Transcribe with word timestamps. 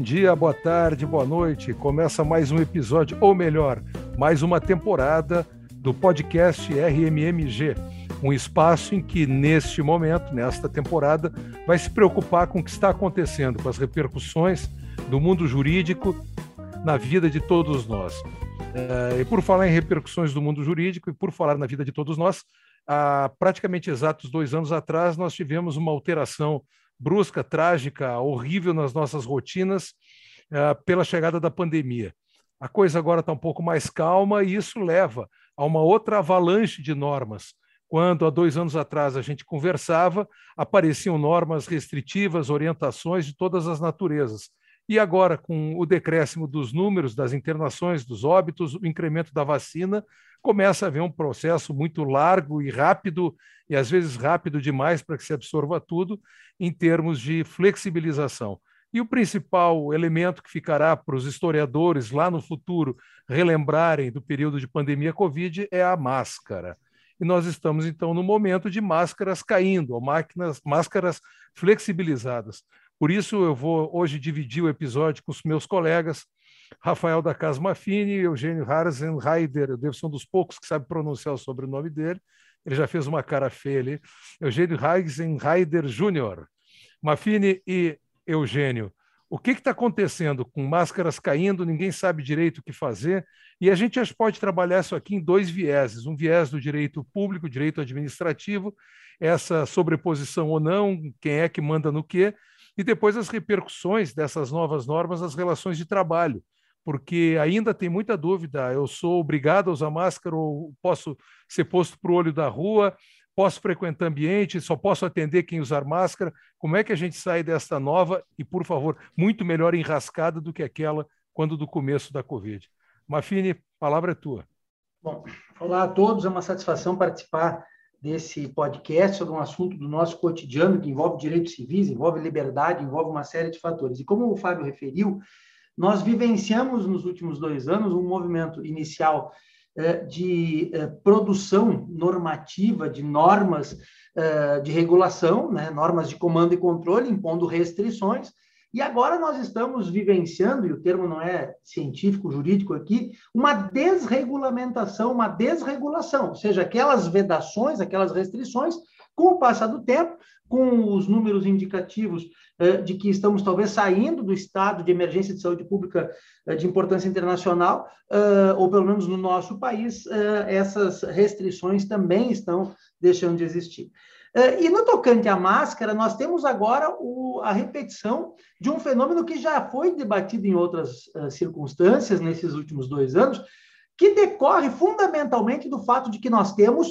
bom 0.00 0.04
dia, 0.04 0.34
boa 0.34 0.54
tarde, 0.54 1.04
boa 1.04 1.26
noite. 1.26 1.74
Começa 1.74 2.24
mais 2.24 2.50
um 2.50 2.56
episódio, 2.56 3.18
ou 3.20 3.34
melhor, 3.34 3.82
mais 4.16 4.40
uma 4.40 4.58
temporada 4.58 5.46
do 5.74 5.92
podcast 5.92 6.72
RMMG, 6.72 7.74
um 8.22 8.32
espaço 8.32 8.94
em 8.94 9.02
que, 9.02 9.26
neste 9.26 9.82
momento, 9.82 10.34
nesta 10.34 10.70
temporada, 10.70 11.30
vai 11.66 11.78
se 11.78 11.90
preocupar 11.90 12.46
com 12.46 12.60
o 12.60 12.64
que 12.64 12.70
está 12.70 12.88
acontecendo, 12.88 13.62
com 13.62 13.68
as 13.68 13.76
repercussões 13.76 14.70
do 15.10 15.20
mundo 15.20 15.46
jurídico 15.46 16.16
na 16.82 16.96
vida 16.96 17.28
de 17.28 17.38
todos 17.38 17.86
nós. 17.86 18.14
É, 18.72 19.20
e 19.20 19.24
por 19.26 19.42
falar 19.42 19.68
em 19.68 19.70
repercussões 19.70 20.32
do 20.32 20.40
mundo 20.40 20.64
jurídico 20.64 21.10
e 21.10 21.12
por 21.12 21.30
falar 21.30 21.58
na 21.58 21.66
vida 21.66 21.84
de 21.84 21.92
todos 21.92 22.16
nós, 22.16 22.42
há 22.86 23.30
praticamente 23.38 23.90
exatos 23.90 24.30
dois 24.30 24.54
anos 24.54 24.72
atrás, 24.72 25.18
nós 25.18 25.34
tivemos 25.34 25.76
uma 25.76 25.92
alteração 25.92 26.62
brusca, 27.00 27.42
trágica, 27.42 28.18
horrível 28.18 28.74
nas 28.74 28.92
nossas 28.92 29.24
rotinas 29.24 29.94
uh, 30.52 30.80
pela 30.84 31.02
chegada 31.02 31.40
da 31.40 31.50
pandemia. 31.50 32.14
A 32.60 32.68
coisa 32.68 32.98
agora 32.98 33.20
está 33.20 33.32
um 33.32 33.38
pouco 33.38 33.62
mais 33.62 33.88
calma 33.88 34.44
e 34.44 34.54
isso 34.54 34.78
leva 34.78 35.26
a 35.56 35.64
uma 35.64 35.80
outra 35.80 36.18
avalanche 36.18 36.82
de 36.82 36.94
normas. 36.94 37.54
Quando 37.88 38.26
há 38.26 38.30
dois 38.30 38.56
anos 38.56 38.76
atrás 38.76 39.16
a 39.16 39.22
gente 39.22 39.44
conversava, 39.44 40.28
apareciam 40.56 41.16
normas 41.16 41.66
restritivas, 41.66 42.50
orientações 42.50 43.24
de 43.24 43.34
todas 43.34 43.66
as 43.66 43.80
naturezas. 43.80 44.50
E 44.90 44.98
agora, 44.98 45.38
com 45.38 45.78
o 45.78 45.86
decréscimo 45.86 46.48
dos 46.48 46.72
números, 46.72 47.14
das 47.14 47.32
internações, 47.32 48.04
dos 48.04 48.24
óbitos, 48.24 48.74
o 48.74 48.84
incremento 48.84 49.32
da 49.32 49.44
vacina, 49.44 50.04
começa 50.42 50.84
a 50.84 50.88
haver 50.88 51.00
um 51.00 51.08
processo 51.08 51.72
muito 51.72 52.02
largo 52.02 52.60
e 52.60 52.68
rápido, 52.70 53.36
e 53.68 53.76
às 53.76 53.88
vezes 53.88 54.16
rápido 54.16 54.60
demais 54.60 55.00
para 55.00 55.16
que 55.16 55.22
se 55.22 55.32
absorva 55.32 55.80
tudo, 55.80 56.20
em 56.58 56.72
termos 56.72 57.20
de 57.20 57.44
flexibilização. 57.44 58.58
E 58.92 59.00
o 59.00 59.06
principal 59.06 59.94
elemento 59.94 60.42
que 60.42 60.50
ficará 60.50 60.96
para 60.96 61.14
os 61.14 61.24
historiadores 61.24 62.10
lá 62.10 62.28
no 62.28 62.42
futuro 62.42 62.96
relembrarem 63.28 64.10
do 64.10 64.20
período 64.20 64.58
de 64.58 64.66
pandemia 64.66 65.12
Covid 65.12 65.68
é 65.70 65.84
a 65.84 65.96
máscara. 65.96 66.76
E 67.20 67.24
nós 67.24 67.46
estamos, 67.46 67.86
então, 67.86 68.12
no 68.12 68.24
momento 68.24 68.68
de 68.68 68.80
máscaras 68.80 69.40
caindo, 69.40 69.94
ou 69.94 70.00
máquinas, 70.00 70.60
máscaras 70.64 71.20
flexibilizadas. 71.54 72.64
Por 73.00 73.10
isso, 73.10 73.42
eu 73.42 73.54
vou 73.54 73.88
hoje 73.96 74.18
dividir 74.18 74.62
o 74.62 74.68
episódio 74.68 75.24
com 75.24 75.32
os 75.32 75.42
meus 75.42 75.64
colegas, 75.64 76.26
Rafael 76.82 77.22
da 77.22 77.34
Casa 77.34 77.58
Mafini, 77.58 78.12
Eugênio 78.12 78.70
Harzenheider, 78.70 79.70
eu 79.70 79.78
devo 79.78 79.94
ser 79.94 80.04
um 80.04 80.10
dos 80.10 80.26
poucos 80.26 80.58
que 80.58 80.66
sabe 80.66 80.86
pronunciar 80.86 81.34
o 81.34 81.38
sobrenome 81.38 81.88
dele, 81.88 82.20
ele 82.62 82.74
já 82.74 82.86
fez 82.86 83.06
uma 83.06 83.22
cara 83.22 83.48
feia 83.48 83.80
ali, 83.80 84.00
Eugênio 84.38 84.78
Harzenheider 84.78 85.88
Júnior. 85.88 86.46
Mafini 87.00 87.62
e 87.66 87.98
Eugênio, 88.26 88.92
o 89.30 89.38
que 89.38 89.52
está 89.52 89.70
acontecendo? 89.70 90.44
Com 90.44 90.66
máscaras 90.66 91.18
caindo, 91.18 91.64
ninguém 91.64 91.90
sabe 91.90 92.22
direito 92.22 92.58
o 92.58 92.62
que 92.62 92.70
fazer, 92.70 93.26
e 93.58 93.70
a 93.70 93.74
gente 93.74 93.98
pode 94.14 94.38
trabalhar 94.38 94.80
isso 94.80 94.94
aqui 94.94 95.14
em 95.14 95.24
dois 95.24 95.48
vieses, 95.48 96.04
um 96.04 96.14
viés 96.14 96.50
do 96.50 96.60
direito 96.60 97.02
público, 97.14 97.48
direito 97.48 97.80
administrativo, 97.80 98.76
essa 99.18 99.64
sobreposição 99.64 100.48
ou 100.48 100.60
não, 100.60 101.00
quem 101.18 101.40
é 101.40 101.48
que 101.48 101.62
manda 101.62 101.90
no 101.90 102.04
quê, 102.04 102.34
e 102.76 102.84
depois 102.84 103.16
as 103.16 103.28
repercussões 103.28 104.14
dessas 104.14 104.50
novas 104.50 104.86
normas 104.86 105.20
nas 105.20 105.34
relações 105.34 105.76
de 105.76 105.84
trabalho, 105.84 106.42
porque 106.84 107.36
ainda 107.40 107.74
tem 107.74 107.88
muita 107.88 108.16
dúvida. 108.16 108.72
Eu 108.72 108.86
sou 108.86 109.20
obrigado 109.20 109.70
a 109.70 109.72
usar 109.72 109.90
máscara 109.90 110.34
ou 110.34 110.74
posso 110.82 111.16
ser 111.48 111.64
posto 111.64 111.98
para 112.00 112.10
o 112.10 112.14
olho 112.14 112.32
da 112.32 112.48
rua? 112.48 112.96
Posso 113.34 113.60
frequentar 113.60 114.06
ambiente? 114.06 114.60
Só 114.60 114.76
posso 114.76 115.06
atender 115.06 115.44
quem 115.44 115.60
usar 115.60 115.84
máscara? 115.84 116.32
Como 116.58 116.76
é 116.76 116.84
que 116.84 116.92
a 116.92 116.96
gente 116.96 117.16
sai 117.16 117.42
desta 117.42 117.78
nova 117.78 118.24
e, 118.38 118.44
por 118.44 118.64
favor, 118.64 118.96
muito 119.16 119.44
melhor 119.44 119.74
enrascada 119.74 120.40
do 120.40 120.52
que 120.52 120.62
aquela 120.62 121.06
quando 121.32 121.56
do 121.56 121.66
começo 121.66 122.12
da 122.12 122.22
Covid? 122.22 122.68
Mafine, 123.06 123.56
palavra 123.78 124.12
é 124.12 124.14
tua. 124.14 124.46
Bom, 125.02 125.24
olá 125.58 125.84
a 125.84 125.88
todos, 125.88 126.24
é 126.24 126.28
uma 126.28 126.42
satisfação 126.42 126.96
participar 126.96 127.64
desse 128.00 128.48
podcast 128.48 129.18
sobre 129.18 129.34
um 129.34 129.38
assunto 129.38 129.76
do 129.76 129.88
nosso 129.88 130.18
cotidiano 130.18 130.80
que 130.80 130.88
envolve 130.88 131.18
direitos 131.18 131.52
civis, 131.52 131.88
envolve 131.88 132.20
liberdade, 132.20 132.82
envolve 132.82 133.10
uma 133.10 133.24
série 133.24 133.50
de 133.50 133.58
fatores. 133.58 134.00
E 134.00 134.04
como 134.04 134.32
o 134.32 134.36
Fábio 134.36 134.64
referiu, 134.64 135.20
nós 135.76 136.02
vivenciamos 136.02 136.86
nos 136.86 137.04
últimos 137.04 137.38
dois 137.38 137.68
anos 137.68 137.92
um 137.92 138.02
movimento 138.02 138.64
inicial 138.64 139.32
eh, 139.76 140.04
de 140.04 140.70
eh, 140.74 140.86
produção 141.04 141.86
normativa 141.88 142.88
de 142.88 143.02
normas 143.02 143.78
eh, 144.16 144.60
de 144.60 144.72
regulação, 144.72 145.52
né, 145.52 145.70
normas 145.70 146.08
de 146.08 146.16
comando 146.16 146.52
e 146.52 146.56
controle, 146.56 147.08
impondo 147.08 147.46
restrições, 147.46 148.32
e 148.72 148.80
agora 148.80 149.18
nós 149.18 149.38
estamos 149.38 149.88
vivenciando, 149.88 150.66
e 150.66 150.72
o 150.72 150.80
termo 150.80 151.08
não 151.08 151.20
é 151.20 151.54
científico, 151.64 152.30
jurídico 152.30 152.74
aqui, 152.74 153.12
uma 153.34 153.52
desregulamentação, 153.52 155.12
uma 155.12 155.28
desregulação, 155.28 156.28
ou 156.28 156.34
seja, 156.34 156.62
aquelas 156.62 157.08
vedações, 157.08 157.80
aquelas 157.80 158.12
restrições, 158.12 158.74
com 159.14 159.28
o 159.28 159.38
passar 159.38 159.66
do 159.66 159.82
tempo, 159.82 160.16
com 160.48 160.94
os 160.94 161.06
números 161.06 161.46
indicativos 161.46 162.28
eh, 162.58 162.78
de 162.78 162.94
que 162.94 163.08
estamos 163.08 163.40
talvez 163.40 163.70
saindo 163.70 164.22
do 164.22 164.32
estado 164.32 164.82
de 164.82 164.90
emergência 164.90 165.32
de 165.32 165.40
saúde 165.40 165.64
pública 165.64 166.10
eh, 166.44 166.56
de 166.56 166.66
importância 166.66 167.08
internacional, 167.08 167.88
eh, 168.10 168.54
ou 168.58 168.68
pelo 168.68 168.84
menos 168.84 169.06
no 169.06 169.16
nosso 169.16 169.58
país, 169.58 170.06
essas 170.48 171.02
restrições 171.02 171.84
também 171.84 172.32
estão 172.32 172.74
deixando 173.00 173.38
de 173.38 173.44
existir. 173.44 173.90
E 174.60 174.68
no 174.68 174.84
tocante 174.84 175.28
à 175.28 175.36
máscara, 175.36 175.92
nós 175.92 176.16
temos 176.16 176.44
agora 176.44 176.94
o, 177.00 177.40
a 177.42 177.52
repetição 177.52 178.34
de 178.60 178.70
um 178.70 178.78
fenômeno 178.78 179.24
que 179.24 179.38
já 179.38 179.68
foi 179.68 179.92
debatido 179.94 180.46
em 180.46 180.54
outras 180.54 181.08
uh, 181.16 181.30
circunstâncias 181.30 182.20
nesses 182.20 182.54
últimos 182.54 182.88
dois 182.88 183.16
anos, 183.16 183.42
que 183.98 184.14
decorre 184.14 184.70
fundamentalmente 184.70 185.68
do 185.68 185.82
fato 185.82 186.10
de 186.10 186.20
que 186.20 186.30
nós 186.30 186.54
temos 186.54 186.88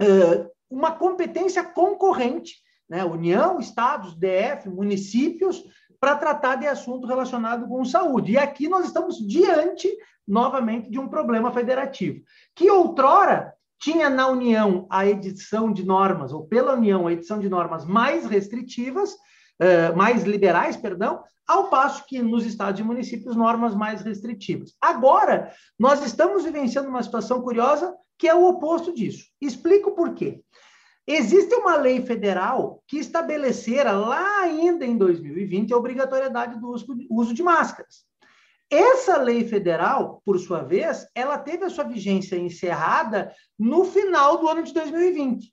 uh, 0.00 0.50
uma 0.68 0.90
competência 0.90 1.62
concorrente, 1.62 2.56
né? 2.88 3.04
União, 3.04 3.60
Estados, 3.60 4.16
DF, 4.16 4.68
municípios, 4.68 5.64
para 6.00 6.16
tratar 6.16 6.56
de 6.56 6.66
assunto 6.66 7.06
relacionado 7.06 7.68
com 7.68 7.84
saúde. 7.84 8.32
E 8.32 8.38
aqui 8.38 8.68
nós 8.68 8.86
estamos 8.86 9.16
diante, 9.26 9.88
novamente, 10.26 10.90
de 10.90 10.98
um 10.98 11.08
problema 11.08 11.52
federativo, 11.52 12.22
que 12.54 12.70
outrora 12.70 13.54
tinha 13.78 14.10
na 14.10 14.28
União 14.28 14.86
a 14.90 15.06
edição 15.06 15.72
de 15.72 15.84
normas, 15.84 16.32
ou 16.32 16.46
pela 16.46 16.74
União 16.74 17.06
a 17.06 17.12
edição 17.12 17.38
de 17.38 17.48
normas 17.48 17.84
mais 17.84 18.26
restritivas, 18.26 19.12
uh, 19.12 19.96
mais 19.96 20.24
liberais, 20.24 20.76
perdão, 20.76 21.22
ao 21.46 21.70
passo 21.70 22.04
que 22.06 22.20
nos 22.20 22.44
estados 22.44 22.78
e 22.78 22.84
municípios 22.84 23.34
normas 23.34 23.74
mais 23.74 24.02
restritivas. 24.02 24.74
Agora, 24.80 25.52
nós 25.78 26.04
estamos 26.04 26.44
vivenciando 26.44 26.88
uma 26.88 27.02
situação 27.02 27.40
curiosa 27.40 27.94
que 28.18 28.28
é 28.28 28.34
o 28.34 28.46
oposto 28.48 28.92
disso. 28.92 29.26
Explico 29.40 29.92
por 29.92 30.12
quê. 30.12 30.42
Existe 31.06 31.54
uma 31.54 31.76
lei 31.76 32.04
federal 32.04 32.82
que 32.86 32.98
estabelecera 32.98 33.92
lá 33.92 34.42
ainda 34.42 34.84
em 34.84 34.98
2020 34.98 35.72
a 35.72 35.76
obrigatoriedade 35.76 36.60
do 36.60 36.74
uso 37.08 37.32
de 37.32 37.42
máscaras. 37.42 38.04
Essa 38.70 39.16
lei 39.16 39.48
federal, 39.48 40.20
por 40.24 40.38
sua 40.38 40.62
vez, 40.62 41.06
ela 41.14 41.38
teve 41.38 41.64
a 41.64 41.70
sua 41.70 41.84
vigência 41.84 42.36
encerrada 42.36 43.32
no 43.58 43.84
final 43.84 44.38
do 44.38 44.48
ano 44.48 44.62
de 44.62 44.74
2020. 44.74 45.50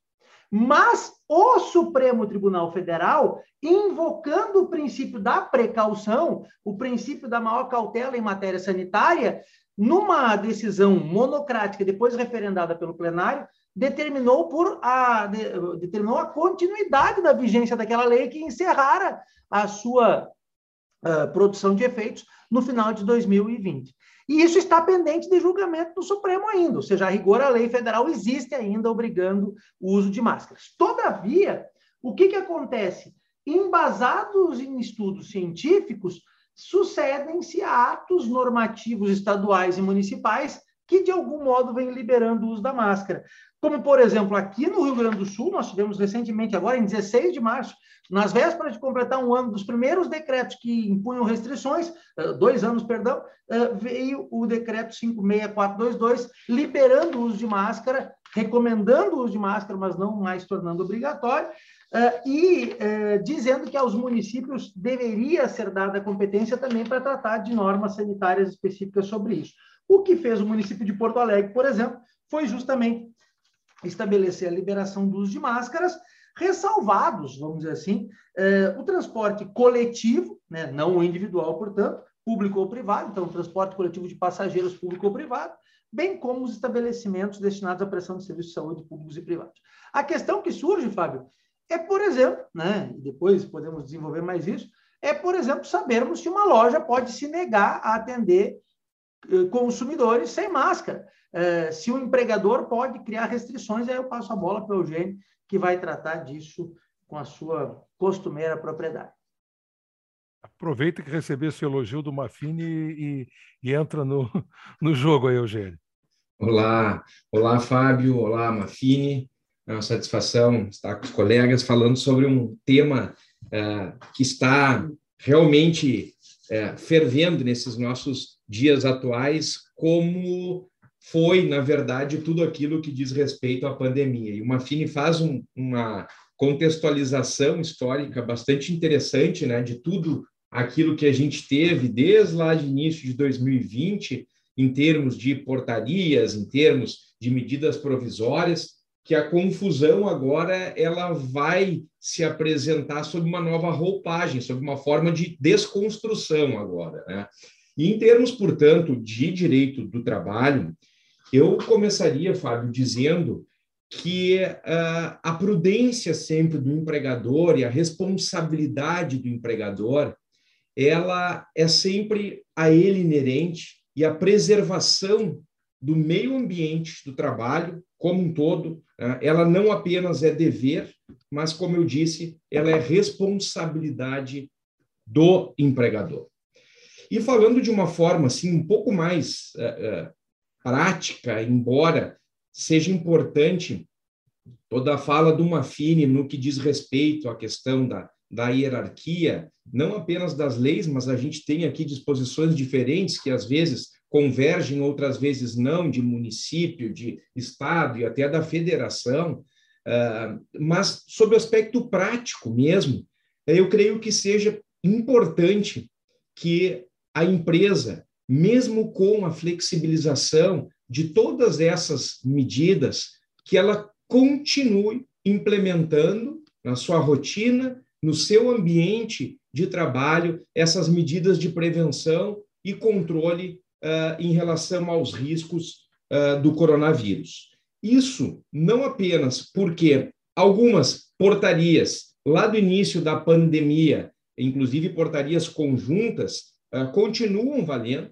Mas 0.51 1.12
o 1.27 1.59
Supremo 1.59 2.27
Tribunal 2.27 2.71
Federal, 2.71 3.41
invocando 3.63 4.63
o 4.63 4.67
princípio 4.67 5.19
da 5.19 5.41
precaução, 5.41 6.44
o 6.63 6.77
princípio 6.77 7.27
da 7.27 7.39
maior 7.39 7.65
cautela 7.65 8.17
em 8.17 8.21
matéria 8.21 8.59
sanitária, 8.59 9.41
numa 9.77 10.35
decisão 10.35 10.95
monocrática, 10.95 11.83
depois 11.83 12.15
referendada 12.15 12.75
pelo 12.75 12.94
plenário, 12.94 13.47
determinou 13.75 14.47
por 14.47 14.79
a 14.81 15.27
de, 15.27 15.77
determinou 15.79 16.18
a 16.18 16.27
continuidade 16.27 17.21
da 17.21 17.33
vigência 17.33 17.75
daquela 17.75 18.06
lei 18.06 18.29
que 18.29 18.41
encerrara 18.41 19.21
a 19.50 19.68
sua 19.68 20.29
uh, 21.06 21.31
produção 21.31 21.75
de 21.75 21.84
efeitos 21.84 22.25
no 22.50 22.62
final 22.62 22.94
de 22.94 23.06
2020. 23.06 23.94
E 24.28 24.42
isso 24.42 24.57
está 24.57 24.81
pendente 24.81 25.30
de 25.30 25.40
julgamento 25.40 25.94
do 25.94 26.04
Supremo 26.04 26.48
ainda, 26.50 26.78
ou 26.78 26.81
seja, 26.81 27.06
a 27.06 27.10
rigor 27.10 27.42
a 27.42 27.50
lei 27.50 27.69
federal 27.69 28.10
existe 28.10 28.56
ainda 28.56 28.90
obrigando 28.90 29.54
o 29.80 29.94
uso 29.94 30.10
de 30.10 30.22
máscaras. 30.22 30.74
Todavia, 30.78 31.66
o 32.02 32.16
que, 32.16 32.30
que 32.30 32.36
acontece? 32.36 33.13
Embasados 33.46 34.60
em 34.60 34.80
estudos 34.80 35.30
científicos, 35.30 36.22
sucedem-se 36.56 37.62
atos 37.62 38.28
normativos 38.28 39.12
estaduais 39.12 39.78
e 39.78 39.81
municipais 39.81 40.60
que 40.88 41.04
de 41.04 41.12
algum 41.12 41.44
modo 41.44 41.74
vem 41.74 41.92
liberando 41.92 42.46
o 42.46 42.50
uso 42.50 42.62
da 42.62 42.74
máscara. 42.74 43.24
Como, 43.65 43.81
por 43.81 44.00
exemplo, 44.00 44.38
aqui 44.38 44.67
no 44.67 44.83
Rio 44.83 44.95
Grande 44.95 45.17
do 45.17 45.25
Sul, 45.25 45.50
nós 45.50 45.71
tivemos 45.71 45.97
recentemente, 45.97 46.56
agora 46.56 46.77
em 46.77 46.85
16 46.85 47.33
de 47.33 47.39
março, 47.39 47.75
nas 48.12 48.31
vésperas 48.31 48.73
de 48.73 48.79
completar 48.79 49.17
um 49.17 49.33
ano 49.33 49.51
dos 49.51 49.63
primeiros 49.63 50.07
decretos 50.07 50.56
que 50.62 50.88
impunham 50.88 51.23
restrições, 51.23 51.91
eh, 52.15 52.33
dois 52.33 52.63
anos, 52.63 52.83
perdão, 52.83 53.23
eh, 53.50 53.73
veio 53.73 54.27
o 54.29 54.45
decreto 54.45 54.94
56422, 54.94 56.29
liberando 56.47 57.17
o 57.17 57.23
uso 57.23 57.38
de 57.38 57.47
máscara, 57.47 58.13
recomendando 58.35 59.15
o 59.15 59.23
uso 59.23 59.31
de 59.31 59.39
máscara, 59.39 59.79
mas 59.79 59.97
não 59.97 60.15
mais 60.15 60.45
tornando 60.45 60.83
obrigatório, 60.83 61.50
eh, 61.91 62.21
e 62.23 62.77
dizendo 63.23 63.68
que 63.68 63.77
aos 63.77 63.95
municípios 63.95 64.71
deveria 64.75 65.50
ser 65.50 65.71
dada 65.71 66.00
competência 66.00 66.56
também 66.56 66.83
para 66.83 67.01
tratar 67.01 67.39
de 67.39 67.51
normas 67.51 67.95
sanitárias 67.95 68.50
específicas 68.50 69.07
sobre 69.07 69.33
isso. 69.38 69.53
O 69.88 70.03
que 70.03 70.15
fez 70.15 70.39
o 70.39 70.45
município 70.45 70.85
de 70.85 70.94
Porto 70.94 71.18
Alegre, 71.18 71.51
por 71.51 71.65
exemplo, 71.65 71.97
foi 72.29 72.47
justamente 72.47 73.14
estabelecer 73.87 74.47
a 74.47 74.51
liberação 74.51 75.07
do 75.07 75.17
uso 75.17 75.31
de 75.31 75.39
máscaras, 75.39 75.97
ressalvados, 76.37 77.37
vamos 77.39 77.59
dizer 77.59 77.71
assim, 77.71 78.09
eh, 78.37 78.75
o 78.77 78.83
transporte 78.83 79.45
coletivo, 79.53 80.39
né, 80.49 80.71
não 80.71 80.97
o 80.97 81.03
individual, 81.03 81.57
portanto, 81.57 82.03
público 82.25 82.59
ou 82.59 82.67
privado, 82.67 83.11
então, 83.11 83.23
o 83.25 83.31
transporte 83.31 83.75
coletivo 83.75 84.07
de 84.07 84.15
passageiros 84.15 84.75
público 84.75 85.07
ou 85.07 85.13
privado, 85.13 85.53
bem 85.91 86.19
como 86.19 86.43
os 86.43 86.51
estabelecimentos 86.51 87.39
destinados 87.39 87.81
à 87.81 87.85
prestação 87.85 88.17
de 88.17 88.25
serviços 88.25 88.51
de 88.51 88.55
saúde 88.55 88.83
públicos 88.83 89.15
e 89.15 89.21
privados. 89.21 89.61
A 89.93 90.03
questão 90.03 90.41
que 90.41 90.51
surge, 90.51 90.89
Fábio, 90.89 91.27
é, 91.69 91.77
por 91.77 92.01
exemplo, 92.01 92.43
né, 92.53 92.93
depois 92.97 93.45
podemos 93.45 93.85
desenvolver 93.85 94.21
mais 94.21 94.45
isso, 94.47 94.67
é, 95.01 95.13
por 95.13 95.35
exemplo, 95.35 95.65
sabermos 95.65 96.19
se 96.19 96.27
uma 96.27 96.45
loja 96.45 96.81
pode 96.81 97.11
se 97.11 97.27
negar 97.27 97.79
a 97.83 97.95
atender 97.95 98.57
eh, 99.31 99.45
consumidores 99.49 100.31
sem 100.31 100.49
máscara. 100.49 101.07
Eh, 101.35 101.69
se 101.73 101.91
o 101.91 101.97
empregador 101.97 102.69
pode 102.69 103.03
criar 103.03 103.25
restrições, 103.25 103.89
aí 103.89 103.95
eu 103.97 104.05
passo 104.05 104.31
a 104.31 104.35
bola 104.37 104.65
para 104.65 104.73
o 104.73 104.79
Eugênio, 104.79 105.17
que 105.49 105.59
vai 105.59 105.77
tratar 105.77 106.23
disso 106.23 106.73
com 107.05 107.17
a 107.17 107.25
sua 107.25 107.83
costumeira 107.97 108.55
propriedade. 108.55 109.11
Aproveita 110.41 111.03
que 111.03 111.11
recebeu 111.11 111.49
esse 111.49 111.65
elogio 111.65 112.01
do 112.01 112.13
Mafini 112.13 112.63
e, 112.63 113.27
e, 113.61 113.73
entra 113.73 114.05
no, 114.05 114.31
no 114.81 114.93
jogo 114.93 115.27
aí, 115.27 115.35
Eugênio. 115.35 115.77
Olá, 116.39 117.03
olá 117.29 117.59
Fábio, 117.59 118.17
olá 118.17 118.49
Mafini. 118.49 119.29
É 119.67 119.73
uma 119.73 119.81
satisfação 119.81 120.69
estar 120.69 120.95
com 120.95 121.03
os 121.03 121.11
colegas 121.11 121.63
falando 121.63 121.97
sobre 121.97 122.25
um 122.25 122.55
tema 122.63 123.13
uh, 123.47 123.99
que 124.13 124.21
está 124.21 124.87
realmente 125.19 126.13
uh, 126.49 126.77
fervendo 126.77 127.43
nesses 127.43 127.77
nossos 127.77 128.39
dias 128.47 128.85
atuais 128.85 129.65
como 129.75 130.69
foi, 131.12 131.48
na 131.48 131.60
verdade, 131.60 132.18
tudo 132.18 132.44
aquilo 132.44 132.81
que 132.81 132.92
diz 132.92 133.12
respeito 133.12 133.68
à 133.68 133.75
pandemia. 133.75 134.34
E 134.34 134.42
o 134.42 134.46
Mafini 134.46 134.88
faz 134.88 135.22
um, 135.22 135.44
uma 135.56 136.07
contextualização 136.36 137.62
histórica 137.62 138.24
bastante 138.24 138.74
interessante 138.74 139.46
né, 139.46 139.62
de 139.62 139.75
tudo 139.75 140.25
aquilo 140.50 140.96
que 140.96 141.06
a 141.06 141.13
gente 141.13 141.48
teve 141.48 141.88
desde 141.88 142.36
lá 142.36 142.56
de 142.56 142.66
início 142.66 143.04
de 143.04 143.13
2020, 143.13 144.28
em 144.57 144.74
termos 144.74 145.16
de 145.16 145.36
portarias, 145.36 146.34
em 146.34 146.46
termos 146.48 147.13
de 147.22 147.30
medidas 147.30 147.78
provisórias, 147.78 148.69
que 149.04 149.13
a 149.13 149.30
confusão 149.30 150.07
agora 150.07 150.56
ela 150.75 151.13
vai 151.13 151.84
se 152.00 152.24
apresentar 152.24 153.04
sob 153.04 153.28
uma 153.28 153.42
nova 153.42 153.69
roupagem, 153.69 154.42
sob 154.42 154.60
uma 154.60 154.78
forma 154.78 155.12
de 155.12 155.38
desconstrução 155.40 156.57
agora. 156.57 157.04
Né? 157.07 157.28
E 157.78 157.94
em 157.94 158.00
termos, 158.00 158.31
portanto, 158.31 158.96
de 158.96 159.31
direito 159.31 159.86
do 159.86 160.04
trabalho, 160.04 160.75
eu 161.35 161.57
começaria, 161.57 162.35
Fábio, 162.35 162.71
dizendo 162.71 163.45
que 163.89 164.39
uh, 164.43 165.17
a 165.23 165.35
prudência 165.37 166.13
sempre 166.13 166.57
do 166.57 166.71
empregador 166.71 167.57
e 167.57 167.63
a 167.63 167.69
responsabilidade 167.69 169.17
do 169.17 169.27
empregador, 169.27 170.15
ela 170.75 171.47
é 171.55 171.67
sempre 171.67 172.43
a 172.55 172.69
ele 172.69 172.99
inerente 172.99 173.77
e 173.95 174.03
a 174.03 174.13
preservação 174.13 175.41
do 175.81 175.95
meio 175.95 176.35
ambiente 176.35 177.01
do 177.05 177.15
trabalho 177.15 177.83
como 177.97 178.21
um 178.21 178.33
todo, 178.33 178.83
uh, 178.99 179.17
ela 179.21 179.45
não 179.45 179.71
apenas 179.71 180.23
é 180.23 180.33
dever, 180.33 180.93
mas, 181.31 181.53
como 181.53 181.75
eu 181.75 181.85
disse, 181.85 182.37
ela 182.51 182.71
é 182.71 182.79
responsabilidade 182.79 184.49
do 185.05 185.53
empregador. 185.57 186.27
E 187.09 187.21
falando 187.21 187.61
de 187.61 187.69
uma 187.69 187.87
forma 187.87 188.27
assim 188.27 188.51
um 188.51 188.65
pouco 188.65 188.91
mais 188.91 189.51
uh, 189.55 190.11
prática, 190.65 191.44
embora 191.44 192.17
seja 192.51 192.89
importante 192.89 193.88
toda 194.67 194.95
a 194.95 194.97
fala 194.97 195.31
do 195.31 195.45
Mafini 195.45 196.07
no 196.07 196.27
que 196.27 196.35
diz 196.35 196.57
respeito 196.57 197.29
à 197.29 197.35
questão 197.35 197.88
da, 197.88 198.09
da 198.31 198.50
hierarquia, 198.50 199.47
não 199.71 199.95
apenas 199.95 200.33
das 200.33 200.57
leis, 200.57 200.88
mas 200.88 201.07
a 201.07 201.15
gente 201.15 201.45
tem 201.45 201.65
aqui 201.65 201.85
disposições 201.85 202.56
diferentes 202.56 203.21
que 203.21 203.29
às 203.29 203.45
vezes 203.45 203.89
convergem, 204.09 204.81
outras 204.81 205.17
vezes 205.17 205.56
não, 205.56 205.88
de 205.88 206.01
município, 206.01 206.91
de 206.91 207.21
estado 207.35 208.00
e 208.00 208.06
até 208.06 208.27
da 208.27 208.41
federação. 208.41 209.45
Uh, 209.88 210.44
mas, 210.59 211.03
sob 211.07 211.35
o 211.35 211.38
aspecto 211.38 211.88
prático 211.88 212.50
mesmo, 212.50 213.06
eu 213.45 213.69
creio 213.69 214.00
que 214.00 214.11
seja 214.11 214.59
importante 214.83 215.91
que 216.35 216.85
a 217.13 217.23
empresa, 217.23 218.03
mesmo 218.27 218.92
com 218.92 219.25
a 219.25 219.31
flexibilização 219.31 220.68
de 220.89 221.10
todas 221.10 221.60
essas 221.60 222.19
medidas, 222.24 223.12
que 223.44 223.57
ela 223.57 223.89
continue 224.07 225.06
implementando 225.25 226.42
na 226.63 226.75
sua 226.75 226.98
rotina, 227.00 227.81
no 228.01 228.13
seu 228.13 228.50
ambiente 228.50 229.38
de 229.54 229.68
trabalho, 229.68 230.44
essas 230.54 230.88
medidas 230.88 231.39
de 231.39 231.50
prevenção 231.50 232.42
e 232.63 232.74
controle 232.74 233.60
uh, 233.83 234.19
em 234.19 234.31
relação 234.33 234.89
aos 234.89 235.13
riscos 235.13 235.86
uh, 236.12 236.42
do 236.42 236.54
coronavírus. 236.54 237.50
Isso 237.81 238.42
não 238.51 238.83
apenas 238.83 239.42
porque 239.51 240.12
algumas 240.36 241.06
portarias 241.18 242.16
lá 242.25 242.48
do 242.48 242.57
início 242.57 243.01
da 243.01 243.16
pandemia, 243.16 244.12
inclusive 244.38 244.89
portarias 244.89 245.48
conjuntas, 245.48 246.55
uh, 246.75 246.92
continuam 246.92 247.66
valendo, 247.66 248.12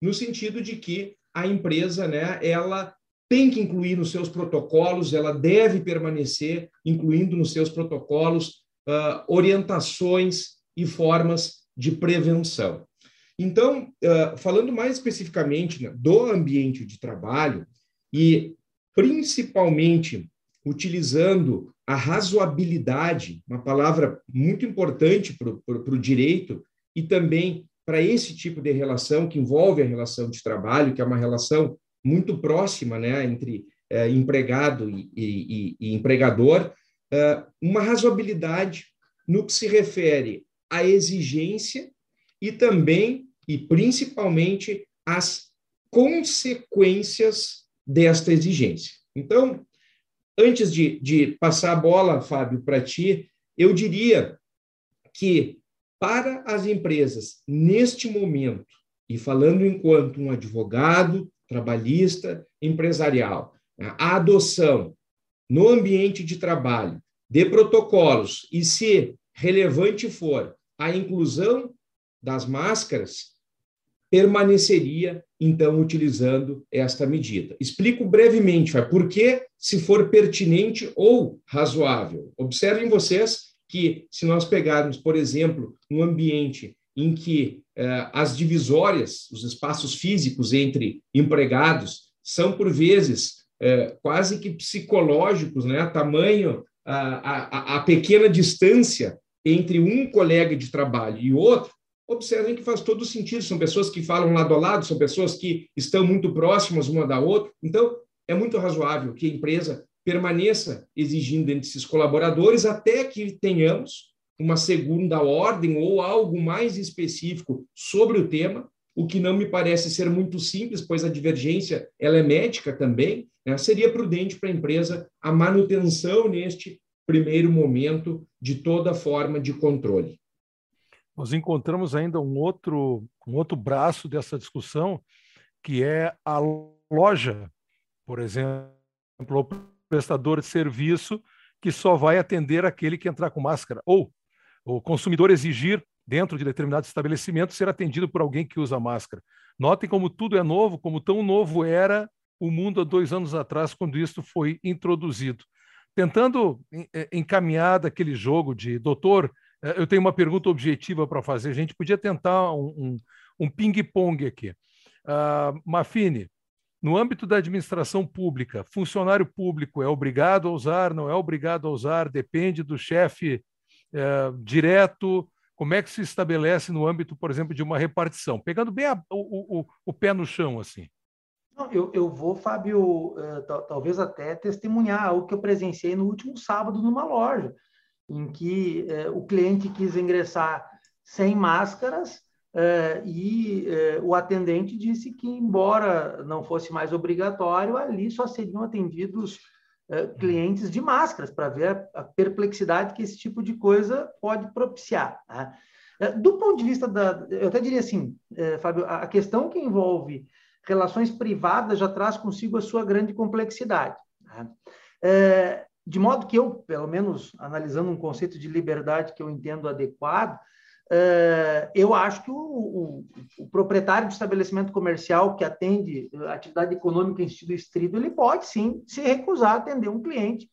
no 0.00 0.14
sentido 0.14 0.62
de 0.62 0.76
que 0.76 1.16
a 1.34 1.46
empresa, 1.46 2.06
né, 2.08 2.38
ela 2.42 2.94
tem 3.28 3.50
que 3.50 3.60
incluir 3.60 3.96
nos 3.96 4.10
seus 4.10 4.28
protocolos, 4.28 5.12
ela 5.12 5.32
deve 5.32 5.80
permanecer 5.80 6.68
incluindo 6.84 7.36
nos 7.36 7.52
seus 7.52 7.68
protocolos 7.68 8.62
uh, 8.88 9.22
orientações 9.28 10.56
e 10.76 10.86
formas 10.86 11.60
de 11.76 11.92
prevenção. 11.92 12.84
Então, 13.38 13.92
uh, 14.04 14.36
falando 14.36 14.72
mais 14.72 14.96
especificamente 14.96 15.82
né, 15.82 15.92
do 15.96 16.26
ambiente 16.30 16.84
de 16.84 16.98
trabalho 16.98 17.66
e 18.12 18.54
principalmente 18.94 20.28
utilizando 20.66 21.72
a 21.86 21.94
razoabilidade, 21.94 23.42
uma 23.48 23.62
palavra 23.62 24.20
muito 24.28 24.66
importante 24.66 25.36
para 25.38 25.94
o 25.94 25.98
direito, 25.98 26.62
e 26.94 27.02
também 27.02 27.66
para 27.84 28.00
esse 28.00 28.36
tipo 28.36 28.60
de 28.60 28.72
relação 28.72 29.28
que 29.28 29.38
envolve 29.38 29.82
a 29.82 29.86
relação 29.86 30.30
de 30.30 30.42
trabalho, 30.42 30.94
que 30.94 31.00
é 31.00 31.04
uma 31.04 31.16
relação 31.16 31.78
muito 32.04 32.38
próxima 32.38 32.98
né, 32.98 33.24
entre 33.24 33.64
é, 33.90 34.08
empregado 34.08 34.88
e, 34.88 35.10
e, 35.16 35.76
e 35.80 35.94
empregador, 35.94 36.72
é, 37.12 37.42
uma 37.60 37.82
razoabilidade 37.82 38.86
no 39.26 39.44
que 39.44 39.52
se 39.52 39.66
refere 39.66 40.44
à 40.70 40.84
exigência 40.84 41.90
e 42.40 42.52
também 42.52 43.26
e 43.46 43.58
principalmente 43.58 44.86
às 45.04 45.50
consequências 45.90 47.64
desta 47.86 48.32
exigência. 48.32 48.94
Então, 49.14 49.66
antes 50.38 50.72
de, 50.72 51.00
de 51.00 51.36
passar 51.40 51.72
a 51.72 51.76
bola, 51.76 52.20
Fábio, 52.20 52.62
para 52.62 52.80
ti, 52.80 53.28
eu 53.58 53.74
diria 53.74 54.38
que 55.12 55.59
para 56.00 56.42
as 56.46 56.66
empresas, 56.66 57.42
neste 57.46 58.08
momento, 58.08 58.66
e 59.08 59.18
falando 59.18 59.64
enquanto 59.66 60.20
um 60.20 60.30
advogado, 60.30 61.30
trabalhista, 61.46 62.46
empresarial, 62.62 63.54
a 63.78 64.16
adoção 64.16 64.96
no 65.48 65.68
ambiente 65.68 66.24
de 66.24 66.38
trabalho 66.38 67.00
de 67.28 67.44
protocolos 67.44 68.48
e, 68.50 68.64
se 68.64 69.14
relevante 69.34 70.08
for, 70.10 70.56
a 70.78 70.94
inclusão 70.94 71.74
das 72.22 72.46
máscaras, 72.46 73.32
permaneceria, 74.10 75.24
então, 75.38 75.80
utilizando 75.80 76.66
esta 76.72 77.06
medida. 77.06 77.56
Explico 77.60 78.04
brevemente 78.04 78.72
por 78.90 79.08
que, 79.08 79.46
se 79.56 79.80
for 79.80 80.08
pertinente 80.08 80.90
ou 80.96 81.40
razoável. 81.46 82.32
Observem 82.36 82.88
vocês 82.88 83.49
que, 83.70 84.06
se 84.10 84.26
nós 84.26 84.44
pegarmos, 84.44 84.96
por 84.96 85.14
exemplo, 85.14 85.76
um 85.88 86.02
ambiente 86.02 86.76
em 86.96 87.14
que 87.14 87.62
eh, 87.76 88.10
as 88.12 88.36
divisórias, 88.36 89.30
os 89.30 89.44
espaços 89.44 89.94
físicos 89.94 90.52
entre 90.52 91.00
empregados, 91.14 92.10
são, 92.22 92.52
por 92.52 92.68
vezes, 92.70 93.44
eh, 93.62 93.96
quase 94.02 94.40
que 94.40 94.50
psicológicos, 94.50 95.64
né? 95.64 95.86
tamanho, 95.86 96.64
a, 96.84 96.96
a, 96.96 97.76
a 97.76 97.80
pequena 97.82 98.28
distância 98.28 99.16
entre 99.44 99.78
um 99.78 100.10
colega 100.10 100.56
de 100.56 100.70
trabalho 100.70 101.18
e 101.18 101.32
outro, 101.32 101.72
observem 102.08 102.56
que 102.56 102.64
faz 102.64 102.80
todo 102.80 103.04
sentido. 103.04 103.42
São 103.42 103.56
pessoas 103.56 103.88
que 103.88 104.02
falam 104.02 104.32
lado 104.32 104.52
a 104.52 104.58
lado, 104.58 104.84
são 104.84 104.98
pessoas 104.98 105.36
que 105.36 105.68
estão 105.76 106.04
muito 106.04 106.34
próximas 106.34 106.88
uma 106.88 107.06
da 107.06 107.20
outra. 107.20 107.52
Então, 107.62 107.96
é 108.26 108.34
muito 108.34 108.58
razoável 108.58 109.14
que 109.14 109.26
a 109.26 109.34
empresa 109.34 109.84
permaneça 110.10 110.88
exigindo 110.96 111.50
entre 111.50 111.68
esses 111.68 111.86
colaboradores 111.86 112.66
até 112.66 113.04
que 113.04 113.38
tenhamos 113.40 114.10
uma 114.36 114.56
segunda 114.56 115.22
ordem 115.22 115.76
ou 115.76 116.00
algo 116.00 116.40
mais 116.40 116.76
específico 116.76 117.64
sobre 117.72 118.18
o 118.18 118.26
tema, 118.26 118.68
o 118.92 119.06
que 119.06 119.20
não 119.20 119.36
me 119.36 119.46
parece 119.46 119.88
ser 119.88 120.10
muito 120.10 120.40
simples, 120.40 120.80
pois 120.80 121.04
a 121.04 121.08
divergência 121.08 121.88
ela 121.96 122.16
é 122.16 122.24
médica 122.24 122.76
também. 122.76 123.28
Né? 123.46 123.56
Seria 123.56 123.92
prudente 123.92 124.36
para 124.36 124.48
a 124.48 124.52
empresa 124.52 125.08
a 125.22 125.30
manutenção 125.30 126.28
neste 126.28 126.80
primeiro 127.06 127.52
momento 127.52 128.26
de 128.42 128.56
toda 128.56 128.94
forma 128.94 129.38
de 129.38 129.52
controle. 129.52 130.18
Nós 131.16 131.32
encontramos 131.32 131.94
ainda 131.94 132.18
um 132.18 132.36
outro, 132.36 133.04
um 133.28 133.36
outro 133.36 133.56
braço 133.56 134.08
dessa 134.08 134.36
discussão, 134.36 135.00
que 135.62 135.84
é 135.84 136.12
a 136.24 136.40
loja, 136.90 137.48
por 138.04 138.18
exemplo, 138.18 139.69
prestador 139.90 140.40
de 140.40 140.46
serviço 140.46 141.20
que 141.60 141.70
só 141.70 141.96
vai 141.96 142.16
atender 142.16 142.64
aquele 142.64 142.96
que 142.96 143.08
entrar 143.08 143.30
com 143.30 143.40
máscara, 143.40 143.82
ou 143.84 144.10
o 144.64 144.80
consumidor 144.80 145.30
exigir, 145.30 145.84
dentro 146.06 146.38
de 146.38 146.44
determinado 146.44 146.86
estabelecimento, 146.86 147.52
ser 147.52 147.68
atendido 147.68 148.08
por 148.08 148.20
alguém 148.20 148.46
que 148.46 148.58
usa 148.58 148.80
máscara. 148.80 149.22
Notem 149.58 149.88
como 149.88 150.08
tudo 150.08 150.38
é 150.38 150.42
novo, 150.42 150.78
como 150.78 151.00
tão 151.00 151.22
novo 151.22 151.64
era 151.64 152.08
o 152.38 152.50
mundo 152.50 152.80
há 152.80 152.84
dois 152.84 153.12
anos 153.12 153.34
atrás, 153.34 153.74
quando 153.74 153.98
isso 153.98 154.22
foi 154.22 154.58
introduzido. 154.64 155.44
Tentando 155.94 156.60
eh, 156.94 157.08
encaminhar 157.12 157.78
daquele 157.78 158.14
jogo 158.14 158.54
de 158.54 158.78
doutor, 158.78 159.30
eh, 159.62 159.74
eu 159.76 159.86
tenho 159.86 160.00
uma 160.00 160.12
pergunta 160.12 160.48
objetiva 160.48 161.06
para 161.06 161.22
fazer. 161.22 161.50
A 161.50 161.54
gente 161.54 161.74
podia 161.74 161.98
tentar 161.98 162.52
um, 162.52 162.74
um, 162.76 162.96
um 163.38 163.50
ping-pong 163.50 164.26
aqui. 164.26 164.50
Uh, 165.04 165.60
Mafine, 165.64 166.28
no 166.82 166.96
âmbito 166.96 167.26
da 167.26 167.36
administração 167.36 168.06
pública, 168.06 168.64
funcionário 168.64 169.26
público 169.26 169.82
é 169.82 169.86
obrigado 169.86 170.48
a 170.48 170.50
usar, 170.50 170.94
não 170.94 171.10
é 171.10 171.14
obrigado 171.14 171.68
a 171.68 171.70
usar, 171.70 172.08
depende 172.08 172.62
do 172.62 172.78
chefe 172.78 173.44
é, 173.92 174.32
direto? 174.38 175.28
Como 175.54 175.74
é 175.74 175.82
que 175.82 175.90
se 175.90 176.00
estabelece 176.00 176.72
no 176.72 176.86
âmbito, 176.86 177.14
por 177.14 177.30
exemplo, 177.30 177.54
de 177.54 177.62
uma 177.62 177.78
repartição? 177.78 178.40
Pegando 178.40 178.72
bem 178.72 178.86
a, 178.86 179.02
o, 179.10 179.60
o, 179.60 179.66
o, 179.84 179.92
pé 179.92 180.14
no 180.14 180.24
chão, 180.24 180.58
assim. 180.58 180.88
Eu, 181.70 181.90
eu 181.92 182.08
vou, 182.08 182.34
Fábio, 182.34 183.08
uh, 183.08 183.42
talvez 183.68 183.98
até 183.98 184.34
testemunhar 184.34 185.04
algo 185.04 185.26
que 185.26 185.34
eu 185.34 185.40
presenciei 185.40 185.94
no 185.94 186.06
último 186.06 186.38
sábado 186.38 186.80
numa 186.80 187.04
loja, 187.04 187.54
em 188.08 188.32
que 188.32 188.86
uh, 188.88 189.18
o 189.18 189.26
cliente 189.26 189.68
quis 189.68 189.94
ingressar 189.96 190.66
sem 191.04 191.34
máscaras 191.34 192.22
uh, 192.54 193.06
e 193.06 193.66
o 194.02 194.14
atendente 194.14 194.76
disse 194.76 195.12
que, 195.12 195.28
embora 195.28 196.22
não 196.24 196.42
fosse 196.42 196.72
mais 196.72 196.92
obrigatório, 196.92 197.76
ali 197.76 198.10
só 198.10 198.26
seriam 198.26 198.62
atendidos 198.62 199.38
eh, 199.92 200.06
clientes 200.06 200.70
de 200.70 200.80
máscaras 200.80 201.32
para 201.32 201.48
ver 201.48 201.88
a, 201.92 202.04
perplexidade 202.04 202.94
que 202.94 203.02
esse 203.02 203.18
tipo 203.18 203.42
de 203.42 203.54
coisa 203.54 204.08
pode 204.20 204.52
propiciar. 204.54 205.20
Eh, 206.00 206.12
do 206.12 206.38
ponto 206.38 206.58
de 206.58 206.64
vista 206.64 206.86
da, 206.86 207.26
eu 207.28 207.48
até 207.48 207.60
diria 207.60 207.80
assim, 207.80 208.16
Fábio, 208.60 208.86
a 208.86 209.04
questão 209.08 209.50
que 209.50 209.58
envolve 209.58 210.26
relações 210.64 211.10
privadas 211.10 211.78
já 211.78 211.88
traz 211.88 212.16
consigo 212.16 212.56
a 212.56 212.62
sua 212.62 212.84
grande 212.84 213.12
complexidade. 213.12 213.96
É, 215.02 215.66
de 215.84 215.98
modo 215.98 216.26
que 216.28 216.38
eu, 216.38 216.62
pelo 216.66 216.86
menos 216.86 217.32
analisando 217.38 217.90
um 217.90 217.96
conceito 217.96 218.38
de 218.38 218.46
liberdade 218.46 219.12
que 219.12 219.22
eu 219.22 219.28
entendo 219.28 219.68
adequado, 219.68 220.38
Uh, 220.38 220.48
eu 221.74 221.94
acho 221.94 222.22
que 222.24 222.30
o, 222.30 222.34
o, 222.34 223.04
o, 223.38 223.48
proprietário 223.48 224.08
de 224.08 224.14
estabelecimento 224.14 224.72
comercial 224.72 225.36
que 225.36 225.44
atende 225.44 226.10
atividade 226.28 226.74
econômica 226.74 227.22
em 227.22 227.28
sentido 227.28 227.52
estrito, 227.52 227.96
ele 227.96 228.10
pode 228.10 228.46
sim 228.46 228.82
se 228.86 229.00
recusar 229.00 229.52
a 229.52 229.56
atender 229.56 229.88
um 229.88 230.02
cliente. 230.02 230.50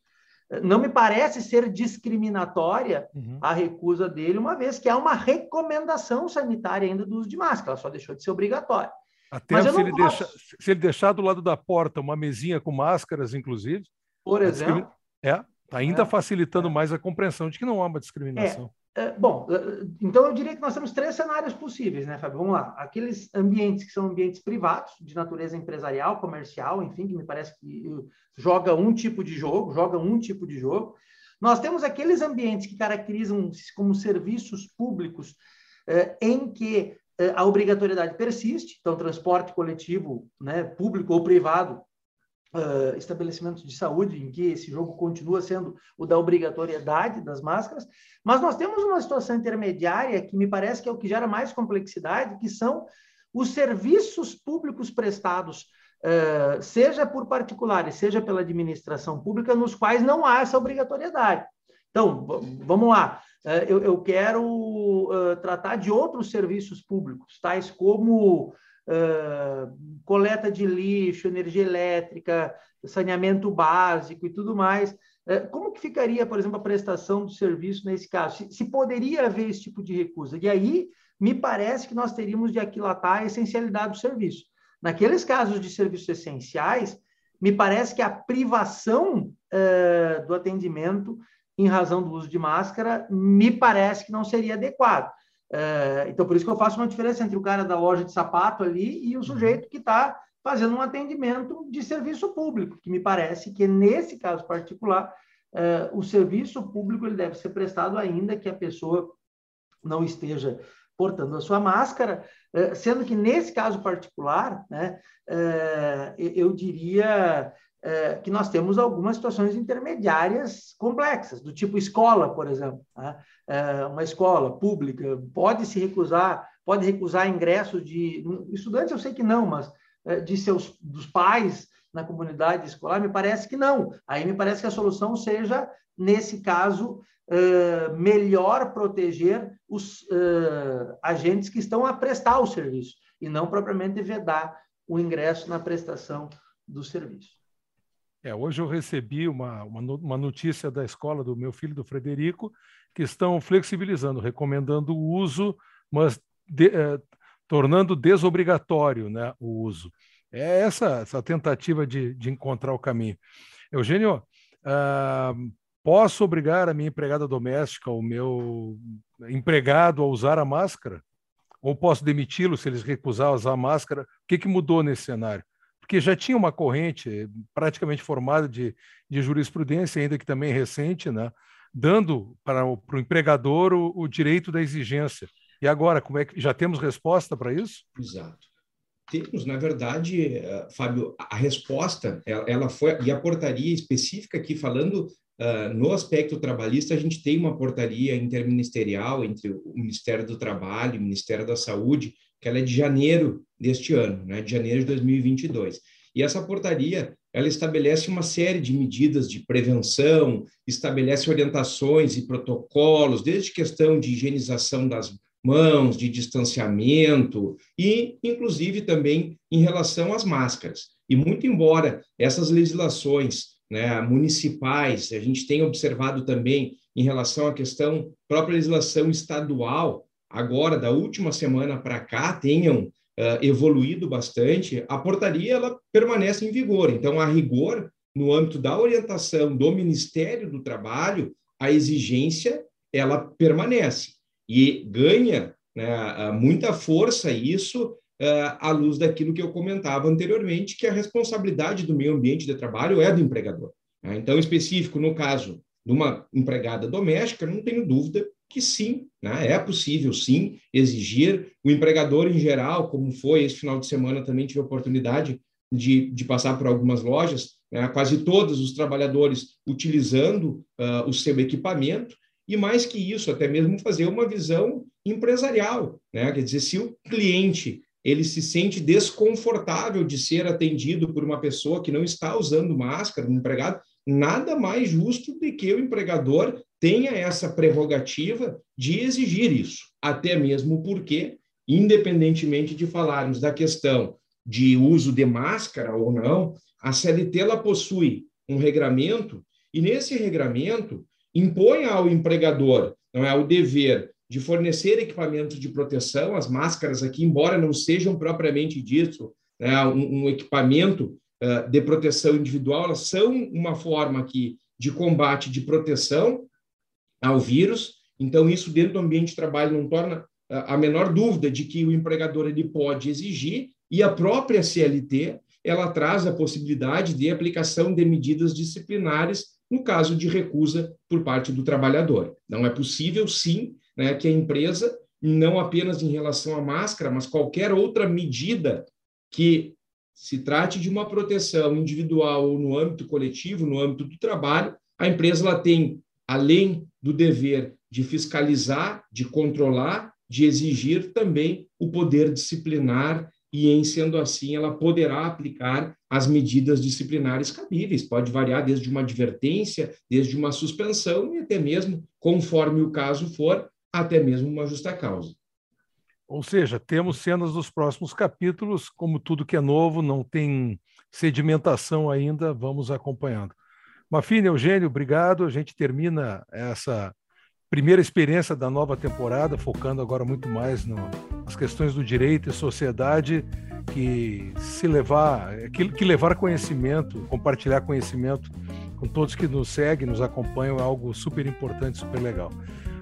Não 0.62 0.78
me 0.78 0.88
parece 0.88 1.42
ser 1.42 1.70
discriminatória 1.70 3.06
uhum. 3.14 3.38
a 3.42 3.52
recusa 3.52 4.08
dele, 4.08 4.38
uma 4.38 4.54
vez 4.54 4.78
que 4.78 4.88
há 4.88 4.96
uma 4.96 5.12
recomendação 5.12 6.26
sanitária 6.26 6.88
ainda 6.88 7.04
do 7.04 7.16
uso 7.16 7.28
de 7.28 7.36
máscara, 7.36 7.72
ela 7.72 7.76
só 7.76 7.90
deixou 7.90 8.14
de 8.14 8.22
ser 8.22 8.30
obrigatória. 8.30 8.90
Até 9.30 9.60
se 9.60 9.68
ele, 9.78 9.92
deixa, 9.92 10.26
se 10.58 10.70
ele 10.70 10.80
deixar 10.80 11.12
do 11.12 11.20
lado 11.20 11.42
da 11.42 11.54
porta 11.54 12.00
uma 12.00 12.16
mesinha 12.16 12.60
com 12.60 12.72
máscaras, 12.72 13.34
inclusive. 13.34 13.84
Por 14.24 14.40
exemplo. 14.40 14.90
É, 15.22 15.44
ainda 15.70 16.02
é, 16.02 16.06
facilitando 16.06 16.68
é. 16.68 16.70
mais 16.70 16.92
a 16.92 16.98
compreensão 16.98 17.50
de 17.50 17.58
que 17.58 17.66
não 17.66 17.82
há 17.82 17.86
uma 17.86 18.00
discriminação. 18.00 18.66
É. 18.66 18.78
É, 18.98 19.12
bom, 19.12 19.46
é, 19.48 19.86
então 20.00 20.26
eu 20.26 20.34
diria 20.34 20.56
que 20.56 20.60
nós 20.60 20.74
temos 20.74 20.90
três 20.90 21.14
cenários 21.14 21.54
possíveis, 21.54 22.04
né, 22.04 22.18
Fábio? 22.18 22.38
Vamos 22.38 22.54
lá. 22.54 22.74
Aqueles 22.76 23.32
ambientes 23.32 23.84
que 23.84 23.92
são 23.92 24.06
ambientes 24.06 24.42
privados, 24.42 24.92
de 25.00 25.14
natureza 25.14 25.56
empresarial, 25.56 26.20
comercial, 26.20 26.82
enfim, 26.82 27.06
que 27.06 27.14
me 27.14 27.22
parece 27.24 27.56
que 27.60 27.88
joga 28.36 28.74
um 28.74 28.92
tipo 28.92 29.22
de 29.22 29.34
jogo, 29.34 29.72
joga 29.72 29.96
um 29.96 30.18
tipo 30.18 30.44
de 30.48 30.58
jogo. 30.58 30.96
Nós 31.40 31.60
temos 31.60 31.84
aqueles 31.84 32.20
ambientes 32.22 32.66
que 32.66 32.76
caracterizam-se 32.76 33.72
como 33.72 33.94
serviços 33.94 34.66
públicos, 34.66 35.36
eh, 35.86 36.18
em 36.20 36.52
que 36.52 36.96
eh, 37.18 37.32
a 37.36 37.44
obrigatoriedade 37.44 38.16
persiste, 38.16 38.78
então 38.80 38.96
transporte 38.96 39.54
coletivo, 39.54 40.28
né, 40.40 40.64
público 40.64 41.12
ou 41.12 41.22
privado, 41.22 41.80
uh, 42.54 42.96
estabelecimentos 42.96 43.64
de 43.64 43.76
saúde, 43.76 44.22
em 44.22 44.30
que 44.30 44.52
esse 44.52 44.70
jogo 44.70 44.96
continua 44.96 45.42
sendo 45.42 45.76
o 45.96 46.06
da 46.06 46.18
obrigatoriedade 46.18 47.20
das 47.20 47.40
máscaras, 47.40 47.86
mas 48.24 48.40
nós 48.40 48.56
temos 48.56 48.82
uma 48.82 49.00
situação 49.00 49.36
intermediária 49.36 50.22
que 50.22 50.36
me 50.36 50.46
parece 50.46 50.82
que 50.82 50.88
é 50.88 50.92
o 50.92 50.96
que 50.96 51.08
gera 51.08 51.26
mais 51.26 51.52
complexidade, 51.52 52.38
que 52.38 52.48
são 52.48 52.86
os 53.32 53.50
serviços 53.50 54.34
públicos 54.34 54.90
prestados, 54.90 55.66
uh, 56.04 56.62
seja 56.62 57.06
por 57.06 57.26
particulares, 57.26 57.96
seja 57.96 58.20
pela 58.20 58.40
administração 58.40 59.20
pública, 59.20 59.54
nos 59.54 59.74
quais 59.74 60.02
não 60.02 60.24
há 60.24 60.40
essa 60.40 60.56
obrigatoriedade. 60.56 61.44
Então, 61.90 62.26
vamos 62.64 62.88
lá. 62.90 63.22
Eu, 63.66 64.02
quero 64.02 65.08
tratar 65.40 65.76
de 65.76 65.90
outros 65.90 66.30
serviços 66.30 66.82
públicos, 66.82 67.38
tais 67.40 67.70
como 67.70 68.52
coleta 70.04 70.50
de 70.50 70.66
lixo, 70.66 71.28
energia 71.28 71.62
elétrica, 71.62 72.54
saneamento 72.84 73.50
básico 73.50 74.26
e 74.26 74.30
tudo 74.30 74.56
mais. 74.56 74.96
Como 75.50 75.72
que 75.72 75.80
ficaria, 75.80 76.24
por 76.24 76.38
exemplo, 76.38 76.56
a 76.56 76.62
prestação 76.62 77.26
do 77.26 77.32
serviço 77.32 77.84
nesse 77.84 78.08
caso? 78.08 78.38
Se, 78.38 78.52
se, 78.52 78.64
poderia 78.70 79.26
haver 79.26 79.50
esse 79.50 79.62
tipo 79.62 79.82
de 79.82 79.94
recusa? 79.94 80.38
E 80.40 80.48
aí, 80.48 80.88
me 81.20 81.34
parece 81.34 81.86
que 81.86 81.94
nós 81.94 82.14
teríamos 82.14 82.52
de 82.52 82.58
aquilatar 82.58 83.18
a 83.18 83.24
essencialidade 83.26 83.92
do 83.92 83.98
serviço. 83.98 84.44
Naqueles 84.80 85.24
casos 85.24 85.60
de 85.60 85.68
serviços 85.68 86.08
essenciais, 86.08 86.98
me 87.40 87.52
parece 87.52 87.94
que 87.94 88.00
a 88.00 88.08
privação 88.08 89.32
uh, 89.52 90.26
do 90.26 90.34
atendimento 90.34 91.18
em 91.58 91.66
razão 91.66 92.00
do 92.00 92.12
uso 92.12 92.28
de 92.28 92.38
máscara, 92.38 93.06
me 93.10 93.50
parece 93.50 94.06
que 94.06 94.12
não 94.12 94.22
seria 94.22 94.54
adequado. 94.54 95.10
É, 95.50 96.06
então, 96.08 96.26
por 96.26 96.36
isso 96.36 96.44
que 96.44 96.50
eu 96.50 96.56
faço 96.56 96.76
uma 96.76 96.86
diferença 96.86 97.24
entre 97.24 97.36
o 97.36 97.42
cara 97.42 97.64
da 97.64 97.78
loja 97.78 98.04
de 98.04 98.12
sapato 98.12 98.62
ali 98.62 99.06
e 99.08 99.16
o 99.16 99.22
sujeito 99.22 99.68
que 99.68 99.78
está 99.78 100.20
fazendo 100.42 100.76
um 100.76 100.80
atendimento 100.80 101.66
de 101.70 101.82
serviço 101.82 102.34
público, 102.34 102.78
que 102.78 102.90
me 102.90 103.00
parece 103.00 103.52
que, 103.52 103.66
nesse 103.66 104.18
caso 104.18 104.46
particular, 104.46 105.12
é, 105.54 105.90
o 105.92 106.02
serviço 106.02 106.62
público 106.70 107.06
ele 107.06 107.16
deve 107.16 107.34
ser 107.34 107.50
prestado 107.50 107.96
ainda 107.96 108.36
que 108.36 108.48
a 108.48 108.54
pessoa 108.54 109.10
não 109.82 110.04
esteja 110.04 110.60
portando 110.96 111.36
a 111.36 111.40
sua 111.40 111.60
máscara, 111.60 112.24
é, 112.52 112.74
sendo 112.74 113.04
que, 113.04 113.14
nesse 113.14 113.52
caso 113.52 113.80
particular, 113.82 114.64
né, 114.68 115.00
é, 115.28 116.14
eu 116.18 116.52
diria 116.52 117.52
é, 117.82 118.16
que 118.16 118.30
nós 118.30 118.48
temos 118.48 118.78
algumas 118.78 119.16
situações 119.16 119.54
intermediárias 119.54 120.74
complexas, 120.78 121.40
do 121.40 121.52
tipo 121.52 121.78
escola, 121.78 122.34
por 122.34 122.48
exemplo. 122.48 122.80
Né? 122.96 123.16
É, 123.46 123.86
uma 123.86 124.02
escola 124.02 124.58
pública 124.58 125.20
pode 125.32 125.64
se 125.66 125.78
recusar, 125.78 126.48
pode 126.64 126.84
recusar 126.84 127.28
ingressos 127.28 127.84
de 127.84 128.24
estudantes, 128.52 128.92
eu 128.92 128.98
sei 128.98 129.14
que 129.14 129.22
não, 129.22 129.46
mas 129.46 129.70
é, 130.04 130.20
de 130.20 130.36
seus 130.36 130.76
dos 130.80 131.06
pais 131.06 131.68
na 131.92 132.04
comunidade 132.04 132.66
escolar, 132.66 133.00
me 133.00 133.08
parece 133.08 133.48
que 133.48 133.56
não. 133.56 133.94
Aí 134.06 134.24
me 134.24 134.34
parece 134.34 134.60
que 134.60 134.66
a 134.66 134.72
solução 134.72 135.16
seja, 135.16 135.70
nesse 135.96 136.40
caso, 136.40 137.00
é, 137.28 137.88
melhor 137.90 138.72
proteger 138.72 139.58
os 139.68 140.06
é, 140.10 140.98
agentes 141.02 141.48
que 141.48 141.58
estão 141.58 141.86
a 141.86 141.92
prestar 141.92 142.40
o 142.40 142.46
serviço 142.46 142.96
e 143.20 143.28
não 143.28 143.46
propriamente 143.46 144.02
vedar 144.02 144.58
o 144.86 144.98
ingresso 144.98 145.48
na 145.48 145.58
prestação 145.58 146.28
do 146.66 146.82
serviço. 146.82 147.37
É, 148.22 148.34
hoje 148.34 148.60
eu 148.60 148.66
recebi 148.66 149.28
uma, 149.28 149.62
uma, 149.64 150.16
notícia 150.16 150.70
da 150.70 150.84
escola 150.84 151.22
do 151.22 151.36
meu 151.36 151.52
filho, 151.52 151.74
do 151.74 151.84
Frederico, 151.84 152.52
que 152.94 153.02
estão 153.02 153.40
flexibilizando, 153.40 154.18
recomendando 154.18 154.94
o 154.94 155.12
uso, 155.14 155.56
mas 155.90 156.20
de, 156.48 156.66
eh, 156.66 157.00
tornando 157.46 157.94
desobrigatório 157.94 159.08
né, 159.08 159.32
o 159.38 159.62
uso. 159.62 159.92
É 160.32 160.60
essa, 160.60 161.00
essa 161.00 161.22
tentativa 161.22 161.86
de, 161.86 162.14
de 162.14 162.30
encontrar 162.30 162.72
o 162.72 162.78
caminho. 162.78 163.16
Eugênio, 163.70 164.22
ah, 164.64 165.34
posso 165.82 166.24
obrigar 166.24 166.68
a 166.68 166.74
minha 166.74 166.88
empregada 166.88 167.26
doméstica, 167.26 167.90
o 167.90 168.02
meu 168.02 168.78
empregado 169.28 170.02
a 170.02 170.06
usar 170.06 170.38
a 170.38 170.44
máscara? 170.44 171.02
Ou 171.62 171.74
posso 171.74 172.04
demiti-lo 172.04 172.56
se 172.56 172.68
eles 172.68 172.82
recusar 172.82 173.32
usar 173.32 173.52
a 173.52 173.56
máscara? 173.56 174.02
O 174.02 174.06
que, 174.26 174.38
que 174.38 174.48
mudou 174.48 174.82
nesse 174.82 175.02
cenário? 175.02 175.44
Porque 175.88 176.02
já 176.02 176.14
tinha 176.14 176.36
uma 176.36 176.52
corrente 176.52 177.26
praticamente 177.54 178.02
formada 178.02 178.46
de, 178.46 178.76
de 179.08 179.22
jurisprudência, 179.22 180.02
ainda 180.02 180.18
que 180.18 180.26
também 180.26 180.52
recente, 180.52 181.10
né? 181.10 181.32
dando 181.72 182.36
para 182.44 182.62
o, 182.66 182.76
para 182.76 182.96
o 182.96 183.00
empregador 183.00 183.72
o, 183.72 183.92
o 183.96 184.06
direito 184.06 184.52
da 184.52 184.60
exigência. 184.60 185.26
E 185.62 185.66
agora, 185.66 186.02
como 186.02 186.18
é 186.18 186.26
que 186.26 186.38
já 186.38 186.52
temos 186.52 186.78
resposta 186.78 187.34
para 187.34 187.54
isso? 187.54 187.84
Exato. 187.98 188.46
Temos, 189.10 189.46
na 189.46 189.56
verdade, 189.56 190.36
eh, 190.36 190.68
Fábio, 190.76 191.14
a 191.18 191.34
resposta, 191.34 192.22
ela 192.26 192.68
foi, 192.68 193.00
e 193.02 193.10
a 193.10 193.18
portaria 193.18 193.72
específica 193.72 194.36
aqui, 194.36 194.54
falando 194.54 195.06
uh, 195.40 195.72
no 195.74 195.92
aspecto 195.92 196.38
trabalhista, 196.38 196.92
a 196.92 196.98
gente 196.98 197.22
tem 197.22 197.38
uma 197.38 197.56
portaria 197.56 198.14
interministerial 198.14 199.24
entre 199.24 199.50
o 199.50 199.72
Ministério 199.74 200.26
do 200.26 200.36
Trabalho 200.36 200.96
e 200.96 200.98
o 200.98 201.02
Ministério 201.02 201.46
da 201.46 201.56
Saúde, 201.56 202.12
que 202.40 202.48
ela 202.48 202.58
é 202.58 202.62
de 202.62 202.74
janeiro 202.74 203.42
deste 203.58 203.94
ano, 203.94 204.24
né, 204.24 204.40
de 204.40 204.50
janeiro 204.50 204.80
de 204.80 204.86
2022. 204.86 205.80
E 206.14 206.22
essa 206.22 206.42
portaria, 206.42 207.14
ela 207.32 207.48
estabelece 207.48 208.08
uma 208.08 208.22
série 208.22 208.60
de 208.60 208.72
medidas 208.72 209.30
de 209.30 209.40
prevenção, 209.40 210.44
estabelece 210.66 211.28
orientações 211.30 212.16
e 212.16 212.26
protocolos, 212.26 213.22
desde 213.22 213.52
questão 213.52 214.00
de 214.00 214.12
higienização 214.12 214.88
das 214.88 215.14
mãos, 215.44 215.96
de 215.96 216.08
distanciamento 216.08 217.56
e, 217.78 218.18
inclusive, 218.22 218.82
também 218.82 219.38
em 219.50 219.62
relação 219.62 220.12
às 220.12 220.24
máscaras. 220.24 220.88
E 221.08 221.16
muito 221.16 221.46
embora 221.46 222.02
essas 222.18 222.50
legislações 222.50 223.58
né, 223.70 224.00
municipais, 224.00 225.12
a 225.12 225.20
gente 225.20 225.46
tenha 225.46 225.66
observado 225.66 226.24
também 226.24 226.76
em 226.96 227.02
relação 227.02 227.46
à 227.46 227.54
questão 227.54 228.10
própria 228.26 228.54
legislação 228.54 229.10
estadual, 229.10 230.07
agora 230.30 230.78
da 230.78 230.90
última 230.90 231.32
semana 231.32 231.78
para 231.78 232.00
cá 232.00 232.32
tenham 232.32 232.84
uh, 232.84 233.42
evoluído 233.42 234.08
bastante, 234.08 234.84
a 234.88 234.98
portaria 234.98 235.54
ela 235.54 235.78
permanece 235.92 236.46
em 236.46 236.52
vigor. 236.52 236.90
Então, 236.90 237.20
a 237.20 237.26
rigor, 237.26 237.90
no 238.14 238.32
âmbito 238.32 238.58
da 238.58 238.78
orientação 238.78 239.56
do 239.56 239.72
Ministério 239.72 240.50
do 240.50 240.62
Trabalho, 240.62 241.34
a 241.60 241.70
exigência 241.70 242.64
ela 242.92 243.18
permanece 243.18 244.12
e 244.48 244.84
ganha 244.88 245.54
né, 245.76 246.32
muita 246.32 246.72
força 246.72 247.30
isso 247.30 247.96
uh, 248.20 248.56
à 248.58 248.70
luz 248.70 248.98
daquilo 248.98 249.34
que 249.34 249.42
eu 249.42 249.52
comentava 249.52 250.08
anteriormente, 250.08 250.76
que 250.76 250.86
a 250.86 250.92
responsabilidade 250.92 251.86
do 251.86 251.94
meio 251.94 252.14
ambiente 252.14 252.46
de 252.46 252.54
trabalho 252.54 253.00
é 253.00 253.12
do 253.12 253.20
empregador. 253.20 253.72
Né? 254.02 254.16
Então, 254.16 254.38
específico 254.38 254.98
no 254.98 255.14
caso 255.14 255.60
de 255.84 255.92
uma 255.92 256.26
empregada 256.32 256.86
doméstica, 256.86 257.46
não 257.46 257.62
tenho 257.62 257.86
dúvida 257.86 258.26
que 258.48 258.60
sim, 258.60 259.06
né, 259.22 259.46
é 259.48 259.58
possível 259.58 260.12
sim 260.12 260.58
exigir. 260.72 261.52
O 261.64 261.70
empregador 261.70 262.26
em 262.26 262.38
geral, 262.38 262.88
como 262.88 263.12
foi 263.12 263.44
esse 263.44 263.56
final 263.56 263.78
de 263.78 263.86
semana, 263.86 264.24
também 264.24 264.46
tive 264.46 264.60
a 264.60 264.64
oportunidade 264.64 265.40
de, 265.72 266.10
de 266.10 266.24
passar 266.24 266.56
por 266.56 266.66
algumas 266.66 267.02
lojas, 267.02 267.56
né, 267.70 267.86
quase 267.88 268.24
todos 268.24 268.60
os 268.60 268.72
trabalhadores 268.72 269.56
utilizando 269.66 270.64
uh, 270.80 271.06
o 271.06 271.12
seu 271.12 271.38
equipamento, 271.38 272.16
e 272.48 272.56
mais 272.56 272.86
que 272.86 272.98
isso, 272.98 273.30
até 273.30 273.46
mesmo 273.46 273.78
fazer 273.78 274.06
uma 274.06 274.26
visão 274.26 274.86
empresarial, 275.04 276.00
né? 276.12 276.32
Quer 276.32 276.42
dizer, 276.42 276.60
se 276.60 276.78
o 276.78 276.96
cliente 277.08 277.82
ele 278.02 278.24
se 278.24 278.40
sente 278.40 278.80
desconfortável 278.80 280.02
de 280.02 280.16
ser 280.16 280.46
atendido 280.46 281.12
por 281.12 281.22
uma 281.22 281.40
pessoa 281.40 281.82
que 281.82 281.92
não 281.92 282.02
está 282.02 282.38
usando 282.38 282.76
máscara, 282.76 283.28
um 283.28 283.34
empregado, 283.34 283.80
nada 284.06 284.56
mais 284.56 284.88
justo 284.88 285.38
do 285.38 285.52
que 285.56 285.74
o 285.74 285.78
empregador 285.78 286.62
tenha 286.80 287.10
essa 287.10 287.48
prerrogativa 287.48 288.60
de 288.76 289.00
exigir 289.00 289.52
isso, 289.52 289.84
até 290.00 290.36
mesmo 290.36 290.82
porque, 290.82 291.38
independentemente 291.66 292.74
de 292.74 292.86
falarmos 292.86 293.40
da 293.40 293.52
questão 293.52 294.16
de 294.46 294.76
uso 294.76 295.12
de 295.12 295.24
máscara 295.26 295.94
ou 295.94 296.12
não, 296.12 296.54
a 296.80 296.92
CLT 296.92 297.40
ela 297.40 297.56
possui 297.56 298.24
um 298.48 298.56
regramento 298.56 299.44
e 299.74 299.80
nesse 299.80 300.16
regramento 300.16 301.04
impõe 301.34 301.84
ao 301.84 302.08
empregador, 302.08 302.94
não 303.12 303.24
é, 303.24 303.34
o 303.34 303.46
dever 303.46 304.10
de 304.30 304.40
fornecer 304.40 304.98
equipamentos 304.98 305.58
de 305.58 305.68
proteção, 305.68 306.36
as 306.36 306.48
máscaras 306.48 307.02
aqui, 307.02 307.24
embora 307.24 307.58
não 307.58 307.72
sejam 307.72 308.16
propriamente 308.16 308.80
dito 308.80 309.32
né, 309.58 309.84
um, 309.86 310.24
um, 310.24 310.28
equipamento 310.28 311.16
uh, 311.42 311.68
de 311.70 311.80
proteção 311.80 312.36
individual, 312.36 312.84
elas 312.84 313.00
são 313.00 313.32
uma 313.32 313.74
forma 313.74 314.20
aqui 314.20 314.56
de 314.78 314.90
combate, 314.90 315.50
de 315.50 315.62
proteção 315.62 316.47
ao 317.22 317.38
vírus. 317.38 317.94
Então, 318.18 318.48
isso 318.48 318.70
dentro 318.70 318.94
do 318.94 318.98
ambiente 318.98 319.30
de 319.30 319.36
trabalho 319.36 319.76
não 319.76 319.88
torna 319.88 320.20
uh, 320.20 320.66
a 320.66 320.76
menor 320.76 321.12
dúvida 321.12 321.50
de 321.50 321.64
que 321.64 321.84
o 321.84 321.92
empregador 321.92 322.48
ele 322.48 322.64
pode 322.64 323.10
exigir 323.10 323.70
e 323.90 324.02
a 324.02 324.10
própria 324.10 324.62
CLT 324.62 325.40
ela 325.64 325.90
traz 325.90 326.26
a 326.26 326.32
possibilidade 326.32 327.14
de 327.14 327.30
aplicação 327.30 327.94
de 327.94 328.04
medidas 328.04 328.54
disciplinares 328.54 329.58
no 329.70 329.82
caso 329.82 330.16
de 330.16 330.28
recusa 330.28 330.94
por 331.08 331.22
parte 331.22 331.52
do 331.52 331.62
trabalhador. 331.62 332.36
Não 332.48 332.64
é 332.64 332.70
possível, 332.70 333.28
sim, 333.28 333.76
né, 333.96 334.14
que 334.14 334.26
a 334.26 334.30
empresa, 334.30 334.96
não 335.20 335.60
apenas 335.60 336.02
em 336.02 336.10
relação 336.10 336.56
à 336.56 336.62
máscara, 336.62 337.10
mas 337.10 337.26
qualquer 337.26 337.72
outra 337.72 338.08
medida 338.08 338.86
que 339.30 339.74
se 340.14 340.38
trate 340.38 340.80
de 340.80 340.88
uma 340.88 341.08
proteção 341.08 341.76
individual 341.76 342.50
ou 342.50 342.58
no 342.58 342.78
âmbito 342.78 343.06
coletivo, 343.06 343.66
no 343.66 343.78
âmbito 343.78 344.04
do 344.04 344.18
trabalho, 344.18 344.74
a 344.98 345.06
empresa 345.06 345.46
ela 345.46 345.58
tem, 345.60 346.02
além 346.28 346.86
do 347.02 347.12
dever 347.12 347.74
de 347.90 348.04
fiscalizar, 348.04 349.02
de 349.10 349.24
controlar, 349.24 350.12
de 350.28 350.44
exigir 350.44 351.12
também 351.14 351.66
o 351.78 351.90
poder 351.90 352.30
disciplinar 352.30 353.30
e, 353.50 353.70
em 353.70 353.82
sendo 353.82 354.18
assim, 354.18 354.54
ela 354.54 354.76
poderá 354.76 355.26
aplicar 355.26 355.96
as 356.10 356.26
medidas 356.26 356.82
disciplinares 356.82 357.50
cabíveis. 357.50 358.02
Pode 358.02 358.30
variar 358.30 358.62
desde 358.62 358.90
uma 358.90 359.00
advertência, 359.00 359.94
desde 360.10 360.36
uma 360.36 360.52
suspensão 360.52 361.34
e 361.34 361.38
até 361.38 361.58
mesmo, 361.58 362.04
conforme 362.20 362.82
o 362.82 362.90
caso 362.90 363.34
for, 363.34 363.70
até 363.90 364.22
mesmo 364.22 364.48
uma 364.48 364.66
justa 364.66 364.92
causa. 364.92 365.34
Ou 366.26 366.42
seja, 366.42 366.78
temos 366.78 367.16
cenas 367.18 367.54
dos 367.54 367.70
próximos 367.70 368.12
capítulos, 368.12 368.90
como 368.90 369.18
tudo 369.18 369.46
que 369.46 369.56
é 369.56 369.60
novo, 369.60 370.02
não 370.02 370.22
tem 370.22 370.78
sedimentação 371.10 372.10
ainda, 372.10 372.52
vamos 372.52 372.90
acompanhando. 372.90 373.54
Mafine, 374.10 374.46
Eugênio, 374.46 374.88
obrigado. 374.88 375.44
A 375.44 375.50
gente 375.50 375.76
termina 375.76 376.44
essa 376.50 377.14
primeira 377.70 378.00
experiência 378.00 378.56
da 378.56 378.70
nova 378.70 378.96
temporada, 378.96 379.58
focando 379.58 380.00
agora 380.00 380.24
muito 380.24 380.48
mais 380.48 380.86
no, 380.86 380.96
nas 381.44 381.54
questões 381.54 381.94
do 381.94 382.02
direito 382.02 382.48
e 382.48 382.52
sociedade, 382.52 383.44
que 383.92 384.52
se 384.56 384.86
levar, 384.86 385.70
que, 385.70 385.88
que 385.90 386.04
levar 386.04 386.34
conhecimento, 386.34 387.20
compartilhar 387.22 387.82
conhecimento 387.82 388.50
com 388.96 389.06
todos 389.06 389.34
que 389.34 389.46
nos 389.46 389.68
seguem, 389.68 390.08
nos 390.08 390.20
acompanham, 390.20 390.78
é 390.78 390.82
algo 390.82 391.14
super 391.14 391.46
importante, 391.46 391.98
super 391.98 392.20
legal. 392.20 392.50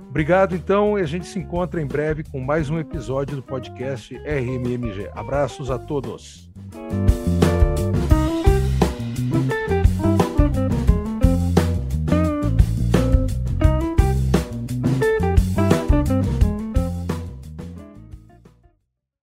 Obrigado, 0.09 0.55
então, 0.55 0.99
e 0.99 1.03
a 1.03 1.07
gente 1.07 1.27
se 1.27 1.39
encontra 1.39 1.81
em 1.81 1.87
breve 1.87 2.25
com 2.25 2.41
mais 2.41 2.71
um 2.71 2.79
episódio 2.79 3.37
do 3.37 3.43
podcast 3.43 4.17
RMMG. 4.17 5.11
Abraços 5.15 5.71
a 5.71 5.79
todos. 5.79 6.51